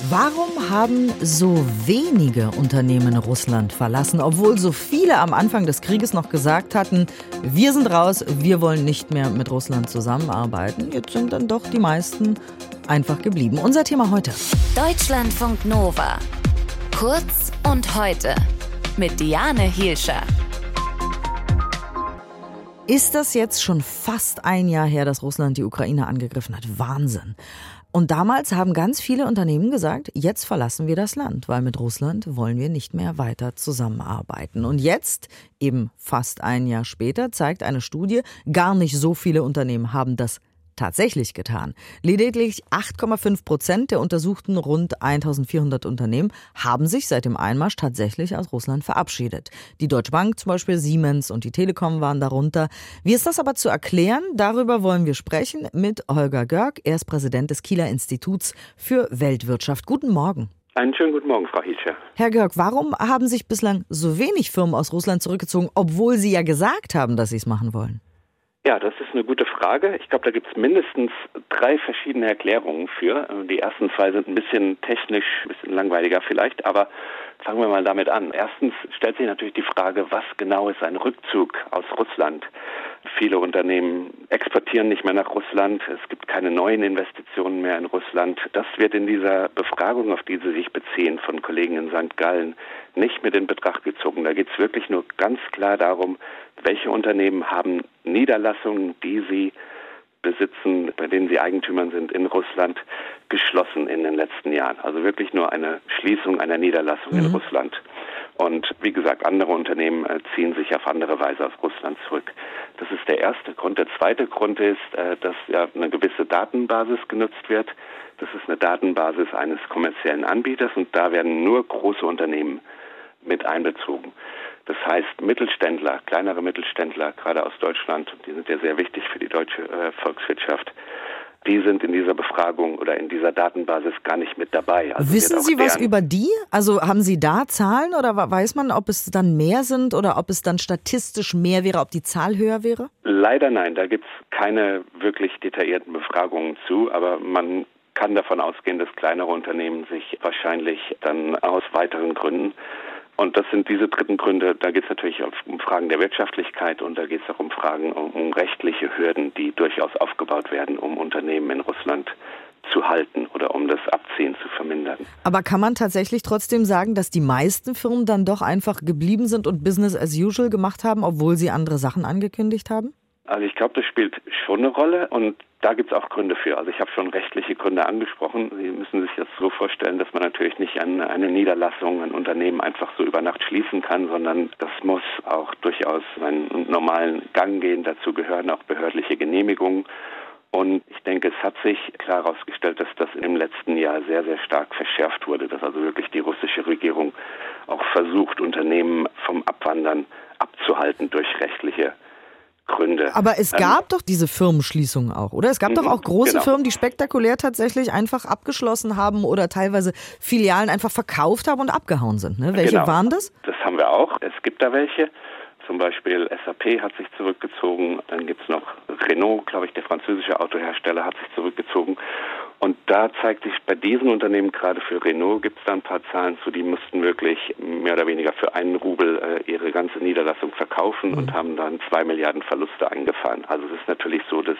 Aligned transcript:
Warum 0.00 0.70
haben 0.70 1.12
so 1.20 1.64
wenige 1.86 2.50
Unternehmen 2.52 3.16
Russland 3.16 3.72
verlassen, 3.72 4.20
obwohl 4.20 4.58
so 4.58 4.72
viele 4.72 5.18
am 5.18 5.32
Anfang 5.34 5.66
des 5.66 5.80
Krieges 5.80 6.12
noch 6.12 6.28
gesagt 6.28 6.74
hatten, 6.74 7.06
wir 7.42 7.72
sind 7.72 7.86
raus, 7.88 8.24
wir 8.38 8.60
wollen 8.60 8.84
nicht 8.84 9.10
mehr 9.12 9.30
mit 9.30 9.50
Russland 9.50 9.90
zusammenarbeiten? 9.90 10.90
Jetzt 10.92 11.12
sind 11.12 11.32
dann 11.32 11.48
doch 11.48 11.62
die 11.62 11.78
meisten 11.78 12.36
einfach 12.86 13.20
geblieben. 13.20 13.58
Unser 13.58 13.84
Thema 13.84 14.10
heute. 14.10 14.32
Deutschlandfunk 14.74 15.64
Nova. 15.64 16.18
Kurz 16.98 17.52
und 17.70 17.94
heute 17.94 18.34
mit 18.96 19.18
Diane 19.20 19.62
Hielscher. 19.62 20.22
Ist 22.86 23.14
das 23.14 23.34
jetzt 23.34 23.62
schon 23.62 23.80
fast 23.80 24.44
ein 24.44 24.68
Jahr 24.68 24.86
her, 24.86 25.04
dass 25.04 25.22
Russland 25.22 25.56
die 25.56 25.64
Ukraine 25.64 26.06
angegriffen 26.06 26.56
hat? 26.56 26.64
Wahnsinn. 26.78 27.36
Und 27.92 28.10
damals 28.10 28.52
haben 28.52 28.72
ganz 28.72 29.02
viele 29.02 29.26
Unternehmen 29.26 29.70
gesagt, 29.70 30.10
jetzt 30.14 30.46
verlassen 30.46 30.86
wir 30.86 30.96
das 30.96 31.14
Land, 31.14 31.46
weil 31.46 31.60
mit 31.60 31.78
Russland 31.78 32.24
wollen 32.36 32.58
wir 32.58 32.70
nicht 32.70 32.94
mehr 32.94 33.18
weiter 33.18 33.54
zusammenarbeiten. 33.54 34.64
Und 34.64 34.78
jetzt, 34.78 35.28
eben 35.60 35.90
fast 35.98 36.40
ein 36.42 36.66
Jahr 36.66 36.86
später, 36.86 37.32
zeigt 37.32 37.62
eine 37.62 37.82
Studie, 37.82 38.22
gar 38.50 38.74
nicht 38.74 38.98
so 38.98 39.12
viele 39.12 39.42
Unternehmen 39.42 39.92
haben 39.92 40.16
das 40.16 40.40
tatsächlich 40.76 41.34
getan. 41.34 41.74
Lediglich 42.02 42.62
8,5 42.70 43.44
Prozent 43.44 43.90
der 43.90 44.00
untersuchten 44.00 44.56
rund 44.56 45.02
1400 45.02 45.86
Unternehmen 45.86 46.32
haben 46.54 46.86
sich 46.86 47.08
seit 47.08 47.24
dem 47.24 47.36
Einmarsch 47.36 47.76
tatsächlich 47.76 48.36
aus 48.36 48.52
Russland 48.52 48.84
verabschiedet. 48.84 49.50
Die 49.80 49.88
Deutsche 49.88 50.12
Bank 50.12 50.38
zum 50.38 50.50
Beispiel, 50.50 50.78
Siemens 50.78 51.30
und 51.30 51.44
die 51.44 51.52
Telekom 51.52 52.00
waren 52.00 52.20
darunter. 52.20 52.68
Wie 53.04 53.14
ist 53.14 53.26
das 53.26 53.38
aber 53.38 53.54
zu 53.54 53.68
erklären? 53.68 54.22
Darüber 54.34 54.82
wollen 54.82 55.06
wir 55.06 55.14
sprechen 55.14 55.68
mit 55.72 56.02
Holger 56.10 56.46
Görg. 56.46 56.80
Er 56.84 56.96
ist 56.96 57.04
Präsident 57.04 57.50
des 57.50 57.62
Kieler 57.62 57.88
Instituts 57.88 58.54
für 58.76 59.08
Weltwirtschaft. 59.10 59.86
Guten 59.86 60.10
Morgen. 60.10 60.50
Einen 60.74 60.94
schönen 60.94 61.12
guten 61.12 61.28
Morgen, 61.28 61.46
Frau 61.48 61.62
Hietscher. 61.62 61.94
Herr 62.14 62.30
Görg, 62.30 62.56
warum 62.56 62.94
haben 62.94 63.28
sich 63.28 63.46
bislang 63.46 63.84
so 63.90 64.18
wenig 64.18 64.50
Firmen 64.50 64.74
aus 64.74 64.90
Russland 64.92 65.22
zurückgezogen, 65.22 65.68
obwohl 65.74 66.16
Sie 66.16 66.30
ja 66.30 66.40
gesagt 66.40 66.94
haben, 66.94 67.16
dass 67.16 67.28
Sie 67.28 67.36
es 67.36 67.44
machen 67.44 67.74
wollen? 67.74 68.00
Ja, 68.64 68.78
das 68.78 68.94
ist 69.00 69.12
eine 69.12 69.24
gute 69.24 69.44
Frage. 69.44 69.96
Ich 69.96 70.08
glaube, 70.08 70.24
da 70.24 70.30
gibt 70.30 70.46
es 70.46 70.56
mindestens 70.56 71.10
drei 71.48 71.78
verschiedene 71.78 72.28
Erklärungen 72.28 72.86
für. 72.86 73.26
Die 73.50 73.58
ersten 73.58 73.90
zwei 73.96 74.12
sind 74.12 74.28
ein 74.28 74.36
bisschen 74.36 74.80
technisch, 74.82 75.26
ein 75.42 75.48
bisschen 75.48 75.74
langweiliger 75.74 76.20
vielleicht, 76.20 76.64
aber 76.64 76.88
fangen 77.44 77.60
wir 77.60 77.68
mal 77.68 77.84
damit 77.84 78.08
an. 78.08 78.30
Erstens 78.32 78.74
stellt 78.96 79.16
sich 79.16 79.26
natürlich 79.26 79.54
die 79.54 79.62
Frage, 79.62 80.06
was 80.10 80.24
genau 80.36 80.68
ist 80.68 80.82
ein 80.82 80.96
Rückzug 80.96 81.54
aus 81.70 81.84
Russland? 81.98 82.44
Viele 83.18 83.38
Unternehmen 83.38 84.12
exportieren 84.28 84.88
nicht 84.88 85.04
mehr 85.04 85.14
nach 85.14 85.34
Russland. 85.34 85.82
Es 85.88 86.08
gibt 86.08 86.28
keine 86.28 86.50
neuen 86.50 86.82
Investitionen 86.82 87.62
mehr 87.62 87.78
in 87.78 87.86
Russland. 87.86 88.40
Das 88.52 88.66
wird 88.76 88.94
in 88.94 89.06
dieser 89.06 89.48
Befragung, 89.48 90.12
auf 90.12 90.22
die 90.22 90.38
Sie 90.38 90.52
sich 90.52 90.72
beziehen, 90.72 91.18
von 91.18 91.42
Kollegen 91.42 91.76
in 91.76 91.88
St. 91.90 92.16
Gallen 92.16 92.54
nicht 92.94 93.22
mit 93.22 93.34
in 93.34 93.46
Betracht 93.46 93.84
gezogen. 93.84 94.24
Da 94.24 94.32
geht 94.32 94.48
es 94.52 94.58
wirklich 94.58 94.88
nur 94.88 95.04
ganz 95.16 95.40
klar 95.50 95.76
darum, 95.76 96.18
welche 96.62 96.90
Unternehmen 96.90 97.50
haben 97.50 97.82
Niederlassungen, 98.04 98.94
die 99.02 99.24
sie 99.28 99.52
besitzen, 100.22 100.92
bei 100.96 101.08
denen 101.08 101.28
sie 101.28 101.38
Eigentümern 101.38 101.90
sind 101.90 102.12
in 102.12 102.26
Russland, 102.26 102.78
geschlossen 103.28 103.88
in 103.88 104.04
den 104.04 104.14
letzten 104.14 104.52
Jahren. 104.52 104.78
Also 104.80 105.02
wirklich 105.02 105.32
nur 105.34 105.52
eine 105.52 105.80
Schließung 105.98 106.40
einer 106.40 106.58
Niederlassung 106.58 107.12
mhm. 107.12 107.18
in 107.18 107.26
Russland. 107.26 107.82
Und 108.36 108.70
wie 108.80 108.92
gesagt, 108.92 109.26
andere 109.26 109.52
Unternehmen 109.52 110.06
äh, 110.06 110.20
ziehen 110.34 110.54
sich 110.54 110.74
auf 110.74 110.86
andere 110.86 111.20
Weise 111.20 111.46
aus 111.46 111.52
Russland 111.62 111.98
zurück. 112.08 112.32
Das 112.78 112.90
ist 112.90 113.06
der 113.06 113.18
erste 113.18 113.52
Grund. 113.52 113.78
Der 113.78 113.86
zweite 113.98 114.26
Grund 114.26 114.58
ist, 114.58 114.78
äh, 114.94 115.16
dass 115.20 115.36
ja 115.48 115.68
eine 115.74 115.90
gewisse 115.90 116.24
Datenbasis 116.24 117.00
genutzt 117.08 117.48
wird. 117.48 117.68
Das 118.18 118.28
ist 118.34 118.48
eine 118.48 118.56
Datenbasis 118.56 119.32
eines 119.34 119.58
kommerziellen 119.68 120.24
Anbieters 120.24 120.70
und 120.76 120.88
da 120.92 121.12
werden 121.12 121.44
nur 121.44 121.66
große 121.66 122.06
Unternehmen 122.06 122.60
mit 123.24 123.44
einbezogen. 123.44 124.12
Das 124.66 124.76
heißt, 124.86 125.20
Mittelständler, 125.20 126.00
kleinere 126.06 126.40
Mittelständler, 126.42 127.12
gerade 127.12 127.44
aus 127.44 127.52
Deutschland, 127.60 128.12
die 128.26 128.32
sind 128.32 128.48
ja 128.48 128.58
sehr 128.58 128.76
wichtig 128.78 129.02
für 129.12 129.18
die 129.18 129.28
deutsche 129.28 129.62
äh, 129.62 129.92
Volkswirtschaft, 130.02 130.72
die 131.46 131.60
sind 131.62 131.82
in 131.82 131.92
dieser 131.92 132.14
Befragung 132.14 132.78
oder 132.78 132.96
in 132.96 133.08
dieser 133.08 133.32
Datenbasis 133.32 133.94
gar 134.04 134.16
nicht 134.16 134.38
mit 134.38 134.54
dabei. 134.54 134.94
Also 134.94 135.12
Wissen 135.12 135.40
Sie 135.40 135.58
was 135.58 135.76
über 135.80 136.00
die? 136.00 136.28
Also 136.52 136.80
haben 136.80 137.02
Sie 137.02 137.18
da 137.18 137.44
Zahlen 137.48 137.94
oder 137.98 138.14
weiß 138.14 138.54
man, 138.54 138.70
ob 138.70 138.88
es 138.88 139.06
dann 139.06 139.36
mehr 139.36 139.64
sind 139.64 139.94
oder 139.94 140.16
ob 140.18 140.30
es 140.30 140.42
dann 140.42 140.58
statistisch 140.58 141.34
mehr 141.34 141.64
wäre, 141.64 141.80
ob 141.80 141.90
die 141.90 142.02
Zahl 142.02 142.36
höher 142.36 142.62
wäre? 142.62 142.90
Leider 143.02 143.50
nein, 143.50 143.74
da 143.74 143.86
gibt 143.86 144.04
es 144.04 144.38
keine 144.38 144.84
wirklich 145.00 145.32
detaillierten 145.42 145.92
Befragungen 145.92 146.56
zu, 146.68 146.92
aber 146.92 147.18
man 147.18 147.66
kann 147.94 148.14
davon 148.14 148.40
ausgehen, 148.40 148.78
dass 148.78 148.88
kleinere 148.96 149.26
Unternehmen 149.26 149.86
sich 149.90 150.18
wahrscheinlich 150.22 150.78
dann 151.00 151.36
aus 151.36 151.62
weiteren 151.72 152.14
Gründen 152.14 152.54
und 153.22 153.36
das 153.36 153.46
sind 153.52 153.68
diese 153.68 153.86
dritten 153.86 154.16
Gründe. 154.16 154.56
Da 154.56 154.72
geht 154.72 154.82
es 154.82 154.90
natürlich 154.90 155.22
um 155.46 155.60
Fragen 155.60 155.88
der 155.88 156.00
Wirtschaftlichkeit 156.00 156.82
und 156.82 156.98
da 156.98 157.06
geht 157.06 157.20
es 157.22 157.32
auch 157.32 157.38
um 157.38 157.52
Fragen 157.52 157.92
um, 157.92 158.32
rechtliche 158.32 158.90
Hürden, 158.98 159.32
die 159.34 159.52
durchaus 159.52 159.94
aufgebaut 159.96 160.50
werden, 160.50 160.76
um 160.76 160.98
Unternehmen 160.98 161.50
in 161.50 161.60
Russland 161.60 162.10
zu 162.72 162.88
halten 162.88 163.28
oder 163.32 163.54
um 163.54 163.68
das 163.68 163.78
Abziehen 163.92 164.34
zu 164.42 164.48
vermindern. 164.48 164.98
Aber 165.22 165.42
kann 165.42 165.60
man 165.60 165.76
tatsächlich 165.76 166.22
trotzdem 166.22 166.64
sagen, 166.64 166.96
dass 166.96 167.10
die 167.10 167.20
meisten 167.20 167.76
Firmen 167.76 168.06
dann 168.06 168.24
doch 168.24 168.42
einfach 168.42 168.80
geblieben 168.80 169.28
sind 169.28 169.46
und 169.46 169.62
Business 169.62 169.96
as 169.96 170.18
usual 170.18 170.50
gemacht 170.50 170.82
haben, 170.82 171.04
obwohl 171.04 171.36
sie 171.36 171.50
andere 171.50 171.78
Sachen 171.78 172.04
angekündigt 172.04 172.70
haben? 172.70 172.92
Also 173.26 173.46
ich 173.46 173.54
glaube, 173.54 173.74
das 173.74 173.84
spielt 173.84 174.20
schon 174.44 174.58
eine 174.58 174.68
Rolle 174.68 175.06
und 175.08 175.36
da 175.62 175.74
gibt 175.74 175.92
es 175.92 175.96
auch 175.96 176.08
Gründe 176.08 176.34
für. 176.34 176.58
Also 176.58 176.70
ich 176.70 176.80
habe 176.80 176.90
schon 176.90 177.08
rechtliche 177.08 177.54
Gründe 177.54 177.86
angesprochen. 177.86 178.50
Sie 178.56 178.70
müssen 178.70 179.02
sich 179.02 179.10
das 179.16 179.28
so 179.38 179.48
vorstellen, 179.48 179.98
dass 179.98 180.12
man 180.12 180.22
natürlich 180.22 180.58
nicht 180.58 180.78
eine, 180.82 181.08
eine 181.08 181.30
Niederlassung, 181.30 182.02
ein 182.02 182.10
Unternehmen 182.10 182.60
einfach 182.60 182.90
so 182.98 183.04
über 183.04 183.22
Nacht 183.22 183.42
schließen 183.44 183.80
kann, 183.80 184.08
sondern 184.08 184.50
das 184.58 184.70
muss 184.82 185.02
auch 185.24 185.54
durchaus 185.56 186.02
seinen 186.18 186.66
normalen 186.68 187.22
Gang 187.32 187.60
gehen. 187.60 187.84
Dazu 187.84 188.12
gehören 188.12 188.50
auch 188.50 188.62
behördliche 188.64 189.16
Genehmigungen. 189.16 189.84
Und 190.50 190.82
ich 190.88 191.00
denke, 191.04 191.28
es 191.28 191.42
hat 191.44 191.54
sich 191.62 191.78
klar 191.96 192.24
herausgestellt, 192.24 192.80
dass 192.80 192.88
das 192.96 193.08
im 193.14 193.36
letzten 193.36 193.76
Jahr 193.76 194.02
sehr, 194.02 194.24
sehr 194.24 194.38
stark 194.38 194.74
verschärft 194.74 195.26
wurde, 195.26 195.48
dass 195.48 195.62
also 195.62 195.80
wirklich 195.80 196.08
die 196.08 196.18
russische 196.18 196.66
Regierung 196.66 197.14
auch 197.68 197.82
versucht, 197.92 198.40
Unternehmen 198.40 199.08
vom 199.24 199.42
Abwandern 199.44 200.06
abzuhalten 200.40 201.08
durch 201.08 201.28
rechtliche 201.40 201.94
Gründe. 202.66 203.14
Aber 203.14 203.38
es 203.38 203.52
ähm, 203.52 203.58
gab 203.58 203.80
ähm, 203.80 203.86
doch 203.90 204.02
diese 204.02 204.28
Firmenschließungen 204.28 205.12
auch, 205.12 205.32
oder? 205.32 205.50
Es 205.50 205.58
gab 205.58 205.74
doch 205.74 205.82
mhm, 205.82 205.88
auch 205.88 206.02
große 206.02 206.32
genau. 206.32 206.44
Firmen, 206.44 206.64
die 206.64 206.70
spektakulär 206.70 207.36
tatsächlich 207.36 207.92
einfach 207.92 208.24
abgeschlossen 208.24 208.96
haben 208.96 209.24
oder 209.24 209.48
teilweise 209.48 209.92
Filialen 210.20 210.70
einfach 210.70 210.90
verkauft 210.90 211.48
haben 211.48 211.60
und 211.60 211.70
abgehauen 211.70 212.18
sind. 212.18 212.38
Ne? 212.38 212.54
Welche 212.54 212.72
genau. 212.72 212.86
waren 212.86 213.10
das? 213.10 213.32
Das 213.44 213.56
haben 213.64 213.76
wir 213.76 213.90
auch. 213.90 214.16
Es 214.20 214.32
gibt 214.42 214.62
da 214.62 214.72
welche. 214.72 215.10
Zum 215.66 215.78
Beispiel 215.78 216.28
SAP 216.44 216.80
hat 216.80 216.92
sich 216.96 217.06
zurückgezogen. 217.16 218.00
Dann 218.08 218.26
gibt 218.26 218.42
es 218.42 218.48
noch 218.48 218.62
Renault, 219.08 219.46
glaube 219.46 219.66
ich, 219.66 219.72
der 219.72 219.84
französische 219.84 220.38
Autohersteller 220.40 221.04
hat 221.04 221.14
sich 221.14 221.34
zurückgezogen. 221.34 221.96
Und 222.62 222.76
da 222.86 223.10
zeigt 223.20 223.42
sich 223.42 223.54
bei 223.66 223.74
diesen 223.74 224.08
Unternehmen, 224.08 224.52
gerade 224.52 224.80
für 224.82 225.04
Renault, 225.04 225.42
gibt 225.42 225.58
es 225.58 225.64
da 225.64 225.72
ein 225.72 225.82
paar 225.82 226.00
Zahlen 226.12 226.38
zu, 226.44 226.52
die 226.52 226.62
mussten 226.62 227.02
wirklich 227.02 227.36
mehr 227.58 227.94
oder 227.94 228.06
weniger 228.06 228.32
für 228.34 228.54
einen 228.54 228.76
Rubel 228.76 229.18
äh, 229.18 229.50
ihre 229.50 229.72
ganze 229.72 229.98
Niederlassung 229.98 230.52
verkaufen 230.52 231.10
mhm. 231.10 231.18
und 231.18 231.32
haben 231.32 231.56
dann 231.56 231.80
zwei 231.88 232.04
Milliarden 232.04 232.40
Verluste 232.42 232.88
eingefahren. 232.88 233.44
Also 233.48 233.66
es 233.66 233.80
ist 233.80 233.88
natürlich 233.88 234.22
so, 234.30 234.42
dass 234.42 234.58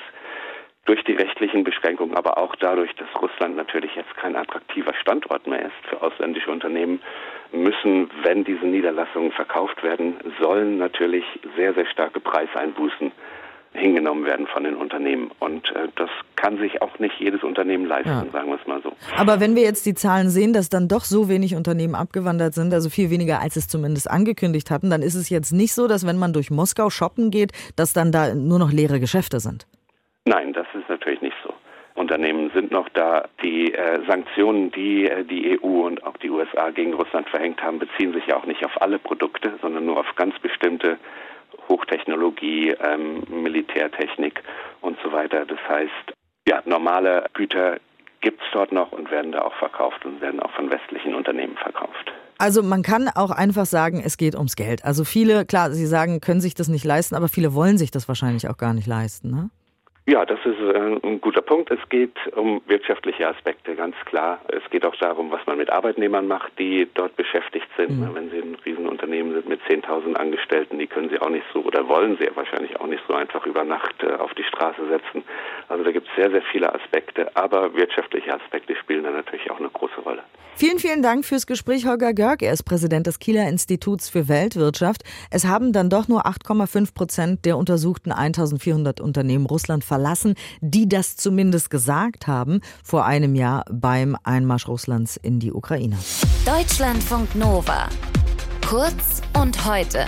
durch 0.84 1.04
die 1.04 1.12
rechtlichen 1.12 1.62
Beschränkungen, 1.62 2.16
aber 2.16 2.38
auch 2.38 2.56
dadurch, 2.56 2.92
dass 2.96 3.06
Russland 3.22 3.54
natürlich 3.54 3.94
jetzt 3.94 4.16
kein 4.16 4.34
attraktiver 4.34 4.94
Standort 4.94 5.46
mehr 5.46 5.62
ist 5.62 5.88
für 5.88 6.02
ausländische 6.02 6.50
Unternehmen, 6.50 7.00
müssen, 7.52 8.10
wenn 8.24 8.42
diese 8.42 8.66
Niederlassungen 8.66 9.30
verkauft 9.30 9.80
werden, 9.84 10.16
sollen 10.40 10.76
natürlich 10.76 11.24
sehr, 11.56 11.72
sehr 11.74 11.86
starke 11.86 12.18
Preiseinbußen 12.18 13.12
hingenommen 13.82 14.24
werden 14.24 14.46
von 14.46 14.64
den 14.64 14.76
Unternehmen. 14.76 15.30
Und 15.40 15.68
äh, 15.74 15.88
das 15.96 16.08
kann 16.36 16.58
sich 16.58 16.80
auch 16.80 16.98
nicht 16.98 17.14
jedes 17.18 17.42
Unternehmen 17.42 17.84
leisten, 17.84 18.08
ja. 18.08 18.24
sagen 18.32 18.48
wir 18.48 18.58
es 18.60 18.66
mal 18.66 18.80
so. 18.82 18.92
Aber 19.16 19.40
wenn 19.40 19.56
wir 19.56 19.62
jetzt 19.62 19.84
die 19.84 19.94
Zahlen 19.94 20.30
sehen, 20.30 20.52
dass 20.52 20.68
dann 20.68 20.88
doch 20.88 21.02
so 21.04 21.28
wenig 21.28 21.54
Unternehmen 21.56 21.94
abgewandert 21.94 22.54
sind, 22.54 22.72
also 22.72 22.88
viel 22.88 23.10
weniger 23.10 23.40
als 23.40 23.56
es 23.56 23.68
zumindest 23.68 24.10
angekündigt 24.10 24.70
hatten, 24.70 24.88
dann 24.88 25.02
ist 25.02 25.14
es 25.14 25.28
jetzt 25.28 25.52
nicht 25.52 25.74
so, 25.74 25.88
dass 25.88 26.06
wenn 26.06 26.18
man 26.18 26.32
durch 26.32 26.50
Moskau 26.50 26.90
shoppen 26.90 27.30
geht, 27.30 27.52
dass 27.76 27.92
dann 27.92 28.12
da 28.12 28.34
nur 28.34 28.58
noch 28.58 28.72
leere 28.72 29.00
Geschäfte 29.00 29.40
sind. 29.40 29.66
Nein, 30.24 30.52
das 30.52 30.66
ist 30.74 30.88
natürlich 30.88 31.20
nicht 31.20 31.36
so. 31.44 31.52
Unternehmen 31.94 32.50
sind 32.54 32.70
noch 32.70 32.88
da. 32.90 33.28
Die 33.42 33.74
äh, 33.74 34.00
Sanktionen, 34.08 34.70
die 34.70 35.06
äh, 35.06 35.24
die 35.24 35.58
EU 35.60 35.86
und 35.86 36.02
auch 36.04 36.16
die 36.16 36.30
USA 36.30 36.70
gegen 36.70 36.94
Russland 36.94 37.28
verhängt 37.28 37.62
haben, 37.62 37.78
beziehen 37.78 38.12
sich 38.12 38.26
ja 38.26 38.36
auch 38.36 38.46
nicht 38.46 38.64
auf 38.64 38.80
alle 38.80 38.98
Produkte, 38.98 39.52
sondern 39.60 39.84
nur 39.84 39.98
auf 39.98 40.06
ganz 40.16 40.38
bestimmte 40.38 40.98
Hochtechnologie, 41.68 42.74
ähm, 42.80 43.22
Militärtechnik 43.28 44.42
und 44.80 44.98
so 45.02 45.12
weiter. 45.12 45.44
Das 45.46 45.58
heißt, 45.68 46.14
ja, 46.46 46.62
normale 46.64 47.26
Güter 47.34 47.78
gibt 48.20 48.40
es 48.40 48.46
dort 48.52 48.72
noch 48.72 48.92
und 48.92 49.10
werden 49.10 49.32
da 49.32 49.42
auch 49.42 49.54
verkauft 49.54 50.04
und 50.04 50.20
werden 50.20 50.40
auch 50.40 50.50
von 50.52 50.70
westlichen 50.70 51.14
Unternehmen 51.14 51.56
verkauft. 51.56 52.12
Also 52.38 52.62
man 52.62 52.82
kann 52.82 53.08
auch 53.14 53.30
einfach 53.30 53.66
sagen, 53.66 54.02
es 54.04 54.16
geht 54.16 54.34
ums 54.34 54.56
Geld. 54.56 54.84
Also 54.84 55.04
viele, 55.04 55.44
klar, 55.44 55.70
Sie 55.70 55.86
sagen, 55.86 56.20
können 56.20 56.40
sich 56.40 56.54
das 56.54 56.68
nicht 56.68 56.84
leisten, 56.84 57.14
aber 57.14 57.28
viele 57.28 57.54
wollen 57.54 57.78
sich 57.78 57.90
das 57.90 58.08
wahrscheinlich 58.08 58.48
auch 58.48 58.56
gar 58.56 58.74
nicht 58.74 58.86
leisten. 58.86 59.30
Ne? 59.30 59.50
Ja, 60.06 60.24
das 60.26 60.40
ist 60.44 60.58
äh, 60.58 60.98
ein 61.06 61.20
guter 61.20 61.42
Punkt. 61.42 61.70
Es 61.70 61.78
geht 61.88 62.16
um 62.34 62.60
wirtschaftliche 62.66 63.28
Aspekte, 63.28 63.76
ganz 63.76 63.94
klar. 64.06 64.40
Es 64.48 64.68
geht 64.70 64.84
auch 64.84 64.96
darum, 64.96 65.30
was 65.30 65.46
man 65.46 65.58
mit 65.58 65.70
Arbeitnehmern 65.70 66.26
macht, 66.26 66.50
die 66.58 66.88
dort 66.94 67.14
beschäftigt 67.14 67.68
sind. 67.76 68.00
Mhm. 68.00 68.14
Wenn 68.14 68.30
sie 68.30 68.38
ein 68.38 68.56
Riesenunternehmen 68.66 69.34
sind 69.34 69.48
mit 69.48 69.51
10.000 69.68 70.14
Angestellten, 70.14 70.78
die 70.78 70.86
können 70.86 71.08
sie 71.10 71.20
auch 71.20 71.30
nicht 71.30 71.44
so 71.52 71.60
oder 71.60 71.88
wollen 71.88 72.16
sie 72.18 72.28
wahrscheinlich 72.34 72.78
auch 72.80 72.86
nicht 72.86 73.02
so 73.08 73.14
einfach 73.14 73.46
über 73.46 73.64
Nacht 73.64 74.02
äh, 74.02 74.14
auf 74.14 74.34
die 74.34 74.44
Straße 74.44 74.86
setzen. 74.88 75.24
Also 75.68 75.84
da 75.84 75.92
gibt 75.92 76.08
es 76.08 76.14
sehr, 76.16 76.30
sehr 76.30 76.42
viele 76.50 76.74
Aspekte, 76.74 77.34
aber 77.36 77.74
wirtschaftliche 77.74 78.34
Aspekte 78.34 78.76
spielen 78.76 79.04
da 79.04 79.10
natürlich 79.10 79.50
auch 79.50 79.58
eine 79.58 79.70
große 79.70 80.00
Rolle. 80.00 80.22
Vielen, 80.54 80.78
vielen 80.78 81.02
Dank 81.02 81.24
fürs 81.24 81.46
Gespräch, 81.46 81.86
Holger 81.86 82.12
Görg. 82.12 82.42
Er 82.42 82.52
ist 82.52 82.64
Präsident 82.64 83.06
des 83.06 83.18
Kieler 83.18 83.48
Instituts 83.48 84.10
für 84.10 84.28
Weltwirtschaft. 84.28 85.02
Es 85.30 85.46
haben 85.46 85.72
dann 85.72 85.88
doch 85.88 86.08
nur 86.08 86.26
8,5 86.26 86.94
Prozent 86.94 87.44
der 87.44 87.56
untersuchten 87.56 88.12
1400 88.12 89.00
Unternehmen 89.00 89.46
Russland 89.46 89.82
verlassen, 89.82 90.34
die 90.60 90.88
das 90.88 91.16
zumindest 91.16 91.70
gesagt 91.70 92.26
haben 92.26 92.60
vor 92.84 93.06
einem 93.06 93.34
Jahr 93.34 93.64
beim 93.70 94.16
Einmarsch 94.24 94.68
Russlands 94.68 95.16
in 95.16 95.40
die 95.40 95.52
Ukraine. 95.52 95.96
Deutschlandfunk 96.46 97.34
Nova. 97.34 97.88
Kurz 98.72 99.20
und 99.38 99.66
heute. 99.66 100.06